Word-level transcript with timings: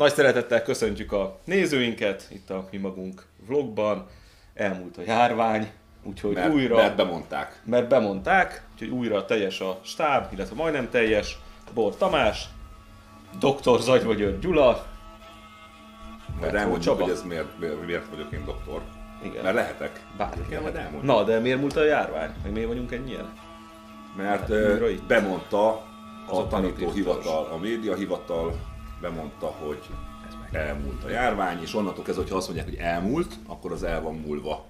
Nagy 0.00 0.14
szeretettel 0.14 0.62
köszöntjük 0.62 1.12
a 1.12 1.38
nézőinket 1.44 2.26
itt 2.30 2.50
a 2.50 2.68
mi 2.70 2.78
magunk 2.78 3.26
vlogban. 3.46 4.06
Elmúlt 4.54 4.96
a 4.96 5.02
járvány, 5.06 5.70
úgyhogy 6.02 6.34
Mert, 6.34 6.52
újra... 6.52 6.76
mert 6.76 6.96
bemondták. 6.96 7.62
mert 7.64 7.88
bemondták, 7.88 8.66
úgyhogy 8.72 8.88
újra 8.88 9.24
teljes 9.24 9.60
a 9.60 9.80
stáb, 9.82 10.32
illetve 10.32 10.54
majdnem 10.54 10.90
teljes. 10.90 11.38
Bor 11.74 11.96
Tamás, 11.96 12.48
Dr. 13.38 13.80
Zagyvagyör 13.80 14.38
Gyula, 14.38 14.86
Majd 16.28 16.40
Mert 16.40 16.54
elmondjuk, 16.54 17.00
hogy 17.00 17.10
ez 17.10 17.22
miért, 17.22 17.58
miért, 17.58 17.86
miért 17.86 18.08
vagyok 18.10 18.32
én 18.32 18.44
doktor. 18.44 18.82
Igen. 19.24 19.42
Mert 19.42 19.54
lehetek. 19.54 20.06
Elmondani. 20.50 21.00
Na, 21.02 21.22
de 21.22 21.38
miért 21.38 21.60
múlt 21.60 21.76
a 21.76 21.84
járvány? 21.84 22.30
Meg 22.42 22.52
miért 22.52 22.68
vagyunk 22.68 22.92
ennyien? 22.92 23.32
Mert 24.16 24.48
Hát, 24.48 25.06
bemondta 25.06 25.68
a 25.68 25.82
operatív 26.28 26.50
tanítóhivatal, 26.50 27.48
a 27.52 27.56
médiahivatal 27.56 28.69
bemondta, 29.00 29.46
hogy 29.46 29.78
elmúlt 30.52 31.04
a 31.04 31.08
járvány, 31.10 31.62
és 31.62 31.74
onnantól 31.74 32.04
kezdve, 32.04 32.22
hogyha 32.22 32.38
azt 32.38 32.46
mondják, 32.48 32.68
hogy 32.68 32.78
elmúlt, 32.78 33.32
akkor 33.46 33.72
az 33.72 33.82
el 33.82 34.02
van 34.02 34.14
múlva. 34.14 34.66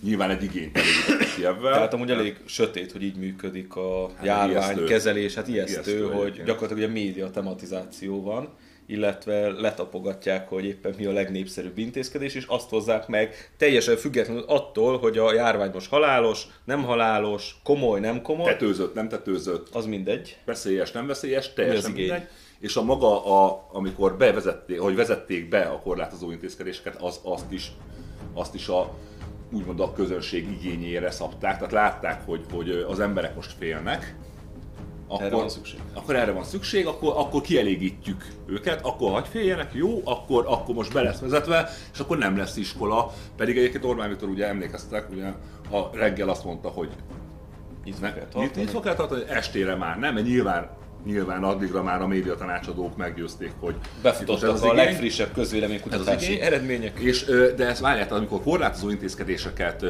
Nyilván 0.00 0.30
egy 0.30 0.42
igényt 0.42 0.76
elégítettek 0.76 1.34
ki 1.34 1.44
ebben. 1.44 1.72
Tehát 1.72 1.94
amúgy 1.94 2.10
elég 2.10 2.36
sötét, 2.44 2.92
hogy 2.92 3.02
így 3.02 3.16
működik 3.16 3.76
a 3.76 4.10
Hát 4.16 4.24
járvány 4.24 4.50
ijesztő. 4.50 4.84
kezelés, 4.84 5.34
hát 5.34 5.48
ijesztő, 5.48 5.72
Ijesztő 5.72 6.04
hogy 6.06 6.20
egyébként. 6.20 6.46
gyakorlatilag 6.46 6.82
ugye 6.90 7.00
média 7.00 7.30
tematizáció 7.30 8.22
van, 8.22 8.48
illetve 8.86 9.48
letapogatják, 9.50 10.48
hogy 10.48 10.64
éppen 10.64 10.94
mi 10.98 11.04
a 11.04 11.12
legnépszerűbb 11.12 11.78
intézkedés, 11.78 12.34
és 12.34 12.44
azt 12.46 12.68
hozzák 12.68 13.06
meg 13.06 13.50
teljesen 13.56 13.96
függetlenül 13.96 14.44
attól, 14.46 14.98
hogy 14.98 15.18
a 15.18 15.32
járvány 15.34 15.70
most 15.74 15.88
halálos, 15.90 16.46
nem 16.64 16.82
halálos, 16.84 17.56
komoly, 17.64 18.00
nem 18.00 18.22
komoly, 18.22 18.46
Tetőzött, 18.52 18.94
nem 18.94 19.08
tetőzött, 19.08 19.68
az 19.74 19.86
mindegy. 19.86 20.36
veszélyes, 20.44 20.90
nem 20.92 21.06
veszélyes, 21.06 21.52
teljesen 21.52 21.90
mindegy. 21.90 22.28
És 22.62 22.76
a 22.76 22.82
maga, 22.82 23.24
a, 23.44 23.68
amikor 23.72 24.16
bevezették, 24.16 24.80
hogy 24.80 24.96
vezették 24.96 25.48
be 25.48 25.60
a 25.60 25.80
korlátozó 25.80 26.30
intézkedéseket, 26.30 27.02
az, 27.02 27.20
azt 27.22 27.52
is, 27.52 27.72
azt 28.34 28.54
is 28.54 28.68
a, 28.68 28.94
úgymond 29.52 29.80
a 29.80 29.92
közönség 29.92 30.50
igényére 30.50 31.10
szabták. 31.10 31.56
Tehát 31.56 31.72
látták, 31.72 32.26
hogy, 32.26 32.44
hogy 32.52 32.70
az 32.88 33.00
emberek 33.00 33.34
most 33.34 33.52
félnek, 33.58 34.16
akkor, 35.08 35.24
Erre 35.24 35.36
van 35.36 35.48
szükség. 35.48 35.80
Akkor 35.94 36.16
erre 36.16 36.32
van 36.32 36.44
szükség, 36.44 36.86
akkor, 36.86 37.12
akkor 37.16 37.40
kielégítjük 37.40 38.26
őket, 38.46 38.84
akkor 38.84 39.10
hagy 39.10 39.26
féljenek, 39.26 39.70
jó, 39.74 40.00
akkor, 40.04 40.44
akkor 40.48 40.74
most 40.74 40.92
be 40.92 41.02
lesz 41.02 41.20
vezetve, 41.20 41.68
és 41.92 41.98
akkor 41.98 42.18
nem 42.18 42.36
lesz 42.36 42.56
iskola. 42.56 43.12
Pedig 43.36 43.58
egyébként 43.58 43.84
Orbán 43.84 44.08
Viktor 44.08 44.28
ugye 44.28 44.46
emlékeztek, 44.46 45.10
ugye 45.10 45.26
a 45.70 45.96
reggel 45.96 46.28
azt 46.28 46.44
mondta, 46.44 46.68
hogy 46.68 46.88
Nyitva 47.84 48.12
kell 48.12 48.26
tartani. 48.26 48.64
nyitva 48.64 48.80
kell 48.80 48.94
tartani, 48.94 49.22
estére 49.28 49.74
már 49.74 49.98
nem, 49.98 50.14
mert 50.14 50.26
nyilván, 50.26 50.70
nyilván 51.04 51.44
addigra 51.44 51.82
már 51.82 52.02
a 52.02 52.06
média 52.06 52.34
tanácsadók 52.34 52.96
meggyőzték, 52.96 53.52
hogy 53.60 53.74
Befutottak 54.02 54.48
a 54.48 54.52
az 54.52 54.62
igény. 54.62 54.74
legfrissebb 54.74 55.26
Ez 55.26 55.32
az 55.32 55.42
közvéleménykutatási 55.42 56.32
igény. 56.32 56.44
eredmények. 56.46 56.98
És, 56.98 57.24
de 57.56 57.66
ezt 57.66 57.80
várjál, 57.80 58.06
amikor 58.10 58.42
korlátozó 58.42 58.90
intézkedéseket 58.90 59.84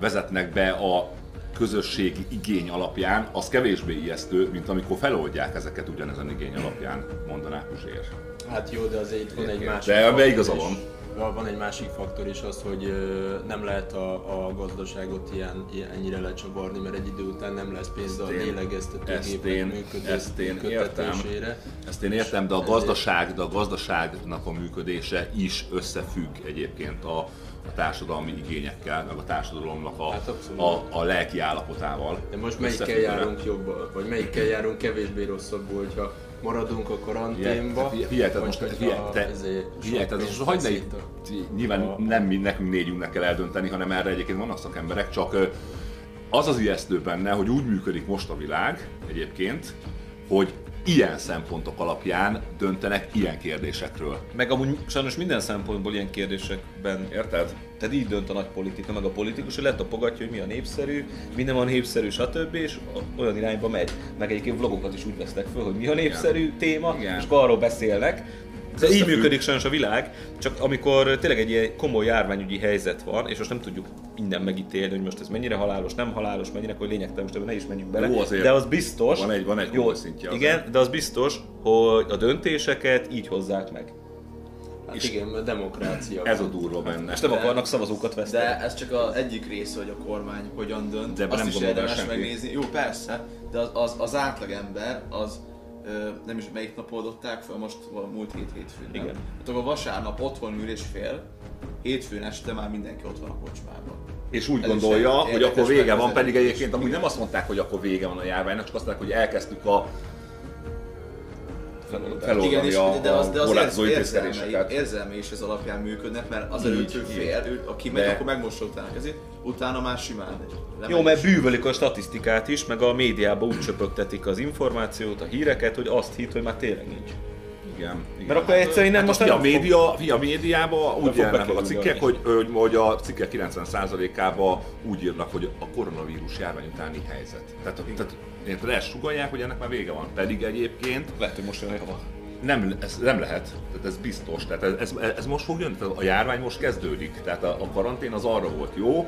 vezetnek 0.00 0.52
be 0.52 0.70
a 0.70 1.10
közösségi 1.56 2.26
igény 2.28 2.70
alapján, 2.70 3.28
az 3.32 3.48
kevésbé 3.48 3.92
ijesztő, 4.02 4.48
mint 4.52 4.68
amikor 4.68 4.98
feloldják 4.98 5.54
ezeket 5.54 5.88
ugyanezen 5.88 6.30
igény 6.30 6.54
alapján, 6.56 7.04
mondaná 7.28 7.64
Puzsér. 7.70 8.00
Hát 8.48 8.70
jó, 8.72 8.86
de 8.86 8.98
azért 8.98 9.22
itt 9.22 9.32
van 9.32 9.48
egy 9.48 9.64
másik 9.64 9.92
De 9.92 10.06
ebbe 10.06 10.26
igaza 10.26 10.54
van. 10.54 10.76
Van 11.18 11.46
egy 11.46 11.56
másik 11.56 11.88
faktor 11.88 12.26
is 12.26 12.42
az, 12.42 12.62
hogy 12.62 12.92
nem 13.46 13.64
lehet 13.64 13.92
a, 13.92 14.46
a 14.46 14.54
gazdaságot 14.54 15.30
ilyen, 15.34 15.64
ilyen 15.72 15.90
ennyire 15.90 16.20
lecsavarni, 16.20 16.78
mert 16.78 16.94
egy 16.94 17.06
idő 17.06 17.22
után 17.22 17.52
nem 17.52 17.72
lesz 17.72 17.90
pénz 17.94 18.18
a 18.18 18.26
lélegeztetőgépek 18.26 19.72
működő, 19.72 20.12
ezt 20.12 20.38
én 20.38 20.54
működtetésére. 20.62 21.58
Ezt 21.88 22.02
én 22.02 22.12
értem, 22.12 22.46
de 22.46 22.54
a 22.54 22.60
gazdaság, 22.60 23.34
de 23.34 23.42
a 23.42 23.48
gazdaságnak 23.48 24.46
a 24.46 24.52
működése 24.52 25.30
is 25.36 25.64
összefügg 25.72 26.36
egyébként 26.44 27.04
a, 27.04 27.18
a 27.66 27.72
társadalmi 27.74 28.34
igényekkel, 28.44 29.04
meg 29.04 29.16
a 29.16 29.24
társadalomnak 29.24 29.98
a, 29.98 30.10
Hát 30.10 30.32
a, 30.56 30.82
a 30.90 31.02
lelki 31.02 31.38
állapotával. 31.38 32.18
De 32.30 32.36
most 32.36 32.60
melyikkel 32.60 32.98
járunk 32.98 33.44
jobban, 33.44 33.90
vagy 33.92 34.08
melyikkel 34.08 34.44
járunk 34.44 34.78
kevésbé 34.78 35.24
rosszabbul, 35.24 35.78
hogyha 35.78 36.12
maradunk 36.42 36.90
a 36.90 36.98
karanténba, 36.98 37.90
vagy 38.40 38.44
most, 38.44 38.58
sok 38.58 38.68
tehát 40.06 40.10
most 40.10 40.42
hagyd 40.42 40.62
ne, 40.62 40.68
nyilván 41.56 41.80
a- 41.80 41.96
nem 41.98 42.24
mi, 42.24 42.36
nekünk 42.36 42.70
négyünknek 42.70 43.10
kell 43.10 43.22
eldönteni, 43.22 43.68
hanem 43.68 43.90
erre 43.92 44.10
egyébként 44.10 44.38
vannak 44.38 44.58
szakemberek, 44.58 45.10
csak 45.10 45.36
az 46.30 46.46
az 46.48 46.58
ijesztő 46.58 47.00
benne, 47.00 47.30
hogy 47.30 47.48
úgy 47.48 47.64
működik 47.66 48.06
most 48.06 48.30
a 48.30 48.36
világ 48.36 48.88
egyébként, 49.08 49.74
hogy 50.28 50.52
ilyen 50.88 51.18
szempontok 51.18 51.80
alapján 51.80 52.42
döntenek 52.58 53.08
ilyen 53.12 53.38
kérdésekről. 53.38 54.18
Meg 54.36 54.50
amúgy 54.50 54.78
sajnos 54.86 55.16
minden 55.16 55.40
szempontból 55.40 55.92
ilyen 55.92 56.10
kérdésekben 56.10 57.08
Érted? 57.12 57.54
Tehát 57.78 57.94
így 57.94 58.06
dönt 58.06 58.30
a 58.30 58.32
nagy 58.32 58.46
politika, 58.46 58.92
meg 58.92 59.04
a 59.04 59.10
politikus, 59.10 59.54
hogy 59.54 59.64
letapogatja, 59.64 60.26
hogy 60.26 60.34
mi 60.34 60.42
a 60.42 60.46
népszerű, 60.46 61.04
mi 61.36 61.42
nem 61.42 61.56
a 61.56 61.64
népszerű, 61.64 62.08
stb. 62.08 62.54
és 62.54 62.78
olyan 63.16 63.36
irányba 63.36 63.68
megy. 63.68 63.90
Meg 64.18 64.30
egyébként 64.30 64.58
vlogokat 64.58 64.94
is 64.94 65.06
úgy 65.06 65.16
vesznek 65.16 65.46
föl, 65.52 65.64
hogy 65.64 65.74
mi 65.74 65.86
a 65.86 65.94
népszerű 65.94 66.52
téma, 66.58 66.96
Igen. 66.98 67.18
és 67.18 67.24
arról 67.28 67.58
beszélnek. 67.58 68.46
De 68.80 68.88
így 68.88 69.06
működik 69.06 69.40
sajnos 69.40 69.64
a 69.64 69.68
világ, 69.68 70.10
csak 70.38 70.60
amikor 70.60 71.18
tényleg 71.18 71.38
egy 71.40 71.50
ilyen 71.50 71.76
komoly 71.76 72.04
járványügyi 72.04 72.58
helyzet 72.58 73.02
van, 73.02 73.28
és 73.28 73.38
most 73.38 73.50
nem 73.50 73.60
tudjuk 73.60 73.86
minden 74.16 74.42
megítélni, 74.42 74.90
hogy 74.90 75.02
most 75.02 75.20
ez 75.20 75.28
mennyire 75.28 75.54
halálos, 75.54 75.94
nem 75.94 76.12
halálos, 76.12 76.48
mennyire, 76.52 76.74
hogy 76.78 76.88
lényegtelen, 76.88 77.22
most 77.22 77.34
ebben 77.34 77.46
ne 77.46 77.54
is 77.54 77.66
menjünk 77.66 77.90
bele. 77.90 78.08
Jó, 78.08 78.18
azért 78.20 78.42
de 78.42 78.52
az 78.52 78.64
biztos, 78.66 79.18
van 79.18 79.30
egy- 79.30 79.44
van 79.44 79.58
egy 79.58 79.72
jó, 79.72 79.94
szintje 79.94 80.28
azért. 80.28 80.42
Igen, 80.42 80.64
de 80.72 80.78
az 80.78 80.88
biztos, 80.88 81.40
hogy 81.62 82.06
a 82.08 82.16
döntéseket 82.16 83.06
így 83.12 83.28
hozzák 83.28 83.72
meg. 83.72 83.92
Hát 84.86 84.96
És- 84.96 85.10
igen, 85.10 85.26
mert 85.26 85.44
demokrácia 85.44 86.22
Ez 86.24 86.40
a 86.40 86.44
durva 86.46 86.82
benne. 86.82 87.12
És 87.12 87.20
nem 87.20 87.30
De- 87.30 87.36
akarnak 87.36 87.66
szavazókat 87.66 88.14
veszteni. 88.14 88.44
De 88.44 88.60
ez 88.60 88.74
csak 88.74 88.92
az 88.92 89.14
egyik 89.14 89.48
része, 89.48 89.78
hogy 89.78 89.94
a 90.00 90.04
kormány 90.04 90.50
hogyan 90.54 90.90
dönt. 90.90 91.16
De 91.16 91.24
Azt 91.24 91.36
nem 91.38 91.46
is 91.46 91.60
érdemes 91.60 92.04
megnézni. 92.06 92.50
Jó, 92.50 92.60
persze, 92.72 93.24
de 93.50 93.58
az, 93.58 93.70
az, 93.72 93.94
az 93.98 94.14
átlagember 94.14 95.02
az 95.08 95.40
nem 96.26 96.38
is 96.38 96.44
melyik 96.52 96.76
nap 96.76 96.92
oldották 96.92 97.42
fel, 97.42 97.56
most 97.56 97.76
val- 97.92 98.12
múlt 98.12 98.32
hét 98.34 98.50
hétfőn. 98.54 98.88
Igen. 98.92 99.14
Hát 99.38 99.48
akkor 99.48 99.64
vasárnap 99.64 100.20
otthon 100.20 100.60
ül 100.60 100.68
és 100.68 100.82
fél, 100.92 101.22
hétfőn 101.82 102.22
este 102.22 102.52
már 102.52 102.70
mindenki 102.70 103.04
ott 103.06 103.18
van 103.18 103.30
a 103.30 103.38
kocsmában. 103.44 103.96
És 104.30 104.48
úgy 104.48 104.62
Ez 104.62 104.68
gondolja, 104.68 105.10
hogy 105.10 105.42
akkor 105.42 105.66
vége 105.66 105.94
van, 105.94 106.12
pedig 106.12 106.36
egyébként 106.36 106.74
amúgy 106.74 106.90
nem 106.90 107.04
azt 107.04 107.18
mondták, 107.18 107.46
hogy 107.46 107.58
akkor 107.58 107.80
vége 107.80 108.08
van 108.08 108.18
a 108.18 108.24
járványnak, 108.24 108.64
csak 108.64 108.74
azt 108.74 108.86
mondták, 108.86 109.06
hogy 109.06 109.16
elkezdtük 109.16 109.64
a 109.64 109.86
feloldani 112.20 112.66
és, 112.66 112.74
a, 112.74 112.98
de 113.02 113.10
az, 113.10 113.28
de 113.28 113.40
az 113.40 113.46
korlátozó 113.46 113.84
intézkedéseket. 113.84 114.70
érzelmei 114.70 115.18
is 115.18 115.30
ez 115.30 115.40
alapján 115.40 115.80
működnek, 115.80 116.28
mert 116.28 116.52
az 116.52 116.64
előtt 116.64 116.94
ő 116.94 117.06
fél, 117.08 117.44
ő, 117.46 117.62
aki 117.66 117.90
megy, 117.90 118.08
akkor 118.08 118.26
megmossa 118.26 118.64
utána 118.64 118.92
kezét, 118.92 119.16
utána 119.42 119.80
már 119.80 119.98
simán. 119.98 120.40
Lemegy 120.80 120.96
Jó, 120.96 121.02
mert 121.02 121.22
bűvölik 121.22 121.64
a 121.64 121.72
statisztikát 121.72 122.48
is, 122.48 122.66
meg 122.66 122.82
a 122.82 122.92
médiába 122.94 123.46
úgy 123.46 123.60
csöpögtetik 123.60 124.26
az 124.26 124.38
információt, 124.38 125.20
a 125.20 125.24
híreket, 125.24 125.74
hogy 125.74 125.86
azt 125.86 126.14
hitt, 126.14 126.32
hogy 126.32 126.42
már 126.42 126.54
tényleg 126.54 126.86
nincs. 126.88 127.10
Igen, 127.78 128.04
igen. 128.16 128.26
Mert 128.26 128.40
akkor 128.40 128.54
egyszerűen 128.54 128.92
nem 128.92 129.06
Hát 129.06 129.18
most 129.18 129.20
a 129.20 129.32
fog- 129.32 129.42
média, 129.42 129.94
fog... 129.98 130.10
a 130.10 130.18
médiában 130.18 131.02
úgy 131.02 131.16
jelennek 131.16 131.46
meg 131.46 131.56
a 131.56 131.62
cikkek, 131.62 132.00
hogy, 132.00 132.18
hogy, 132.24 132.48
hogy 132.52 132.74
a 132.74 132.96
cikkek 132.96 133.28
90%-ában 133.32 134.60
úgy 134.84 135.04
írnak, 135.04 135.32
hogy 135.32 135.50
a 135.58 135.66
koronavírus 135.76 136.38
járvány 136.38 136.70
utáni 136.74 137.02
helyzet. 137.08 137.42
Tehát, 137.62 137.82
tehát 137.96 138.16
érted, 138.46 138.68
ezt 138.68 138.90
sugalják, 138.90 139.30
hogy 139.30 139.40
ennek 139.40 139.58
már 139.58 139.68
vége 139.68 139.92
van. 139.92 140.06
Pedig 140.14 140.42
egyébként 140.42 141.08
Lehet, 141.18 141.34
hogy 141.34 141.44
most 141.44 141.62
jön 141.62 141.70
a 141.70 141.98
nem, 142.42 142.74
ez 142.80 142.98
nem 143.02 143.20
lehet, 143.20 143.48
tehát 143.72 143.86
ez 143.86 143.96
biztos, 143.96 144.46
tehát 144.46 144.62
ez, 144.62 144.72
ez, 144.80 144.94
ez 145.16 145.26
most 145.26 145.44
fog 145.44 145.60
jönni, 145.60 145.74
tehát 145.74 145.96
a 145.96 146.02
járvány 146.02 146.40
most 146.40 146.58
kezdődik, 146.58 147.20
tehát 147.24 147.42
a, 147.44 147.56
a 147.60 147.68
karantén 147.74 148.12
az 148.12 148.24
arra 148.24 148.48
volt 148.48 148.72
jó, 148.74 149.06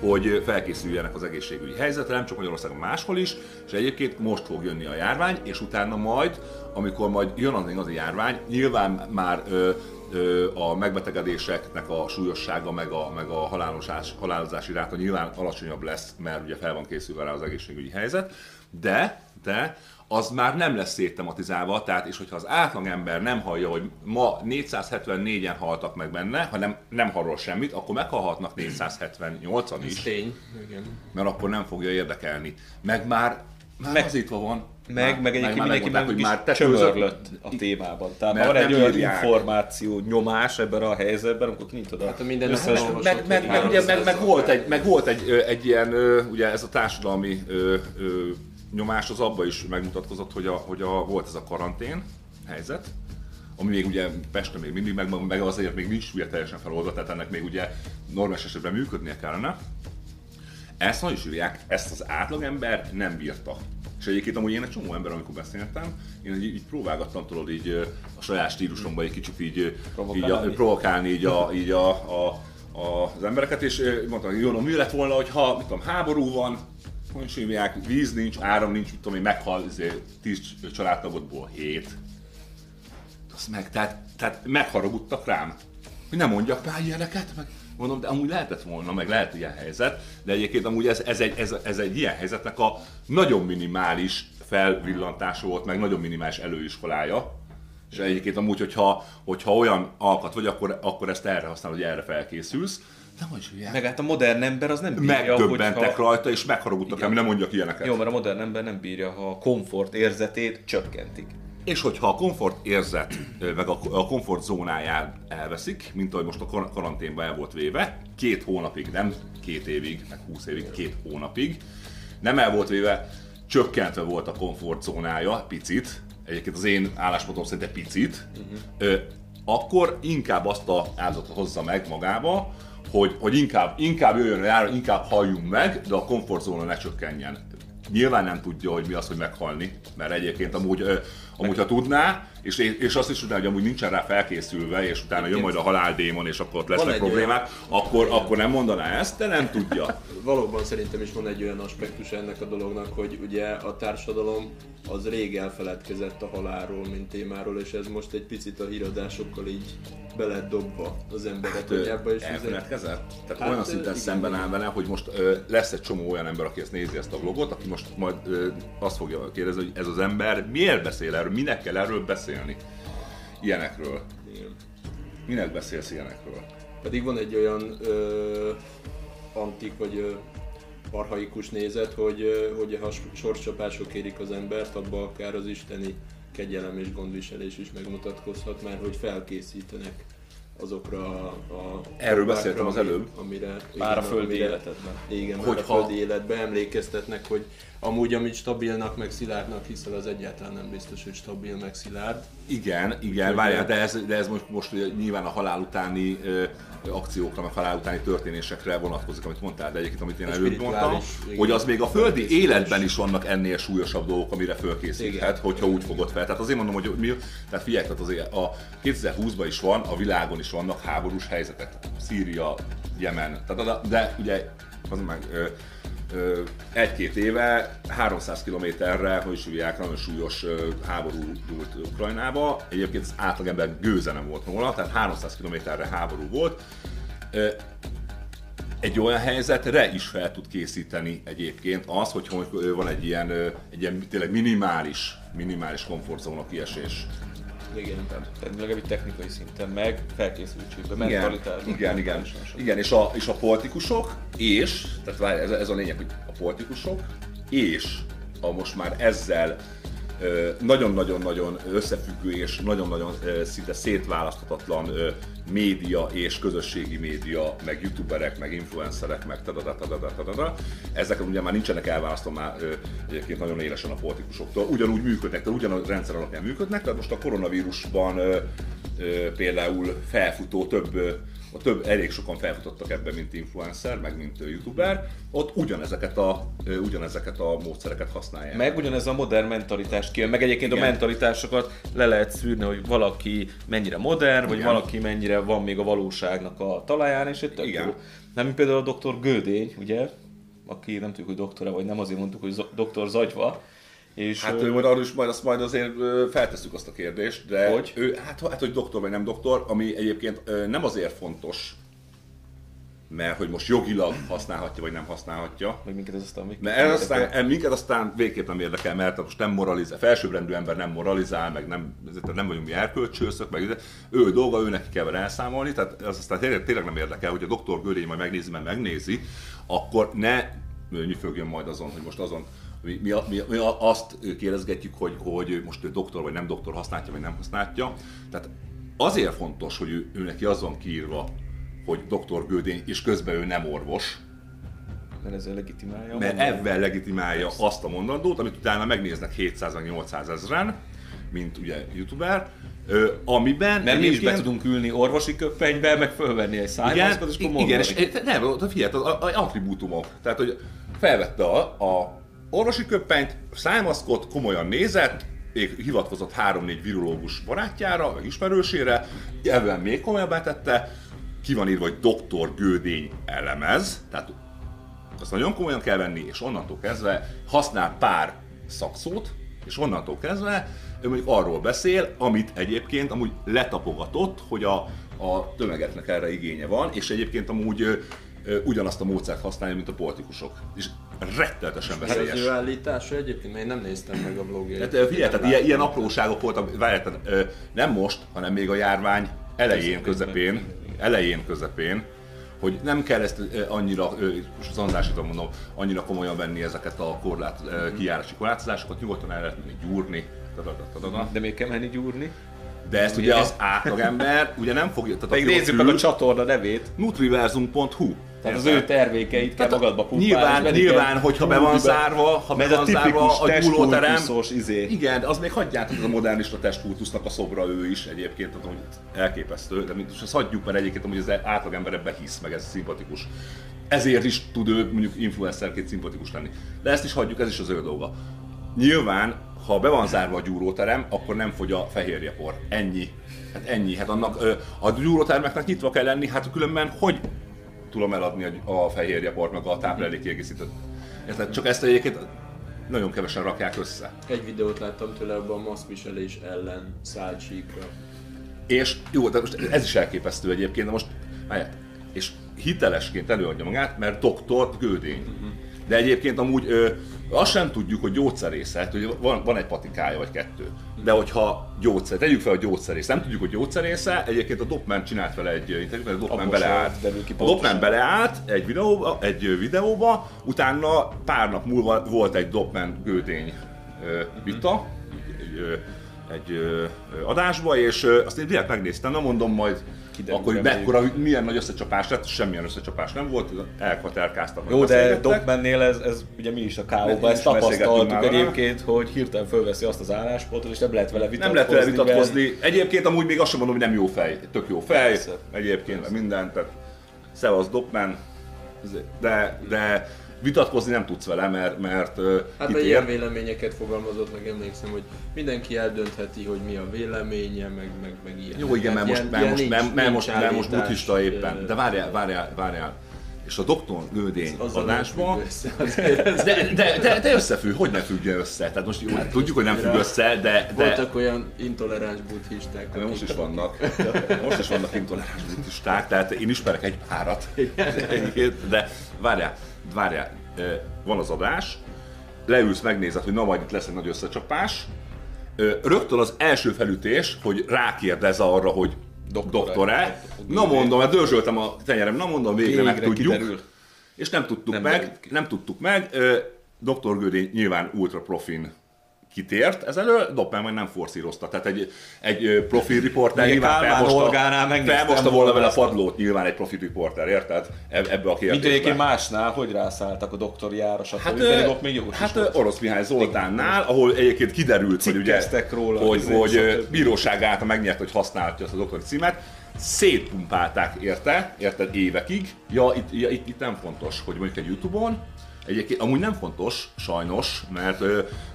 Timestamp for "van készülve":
16.74-17.24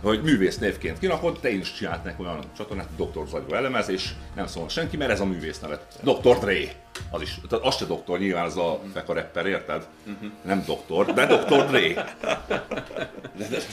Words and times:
hogy 0.02 0.22
művész 0.22 0.58
névként 0.58 1.00
kinakod, 1.00 1.40
te 1.40 1.50
is 1.50 1.74
csináltnak 1.74 2.20
olyan 2.20 2.40
csatornát, 2.58 2.88
Dr. 2.96 3.28
Zagyó 3.30 3.54
elemez, 3.54 3.90
és 3.90 4.10
nem 4.36 4.48
szól 4.48 4.70
senki, 4.70 4.98
mert 4.98 5.12
ez 5.12 5.20
a 5.20 5.26
művész 5.26 5.60
nevet. 5.60 5.86
Dr. 6.02 6.38
Dre. 6.40 6.82
Az 7.12 7.22
is. 7.22 7.40
Tehát 7.50 7.66
az 7.66 7.78
se 7.78 7.86
doktor, 7.86 8.20
nyilván 8.20 8.46
az 8.46 8.58
a 8.58 8.80
feka 8.94 9.14
rapper, 9.14 9.46
érted? 9.46 9.88
Nem 10.42 10.64
doktor, 10.68 11.06
de 11.06 11.26
Dr. 11.26 11.66
Dre. 11.66 12.16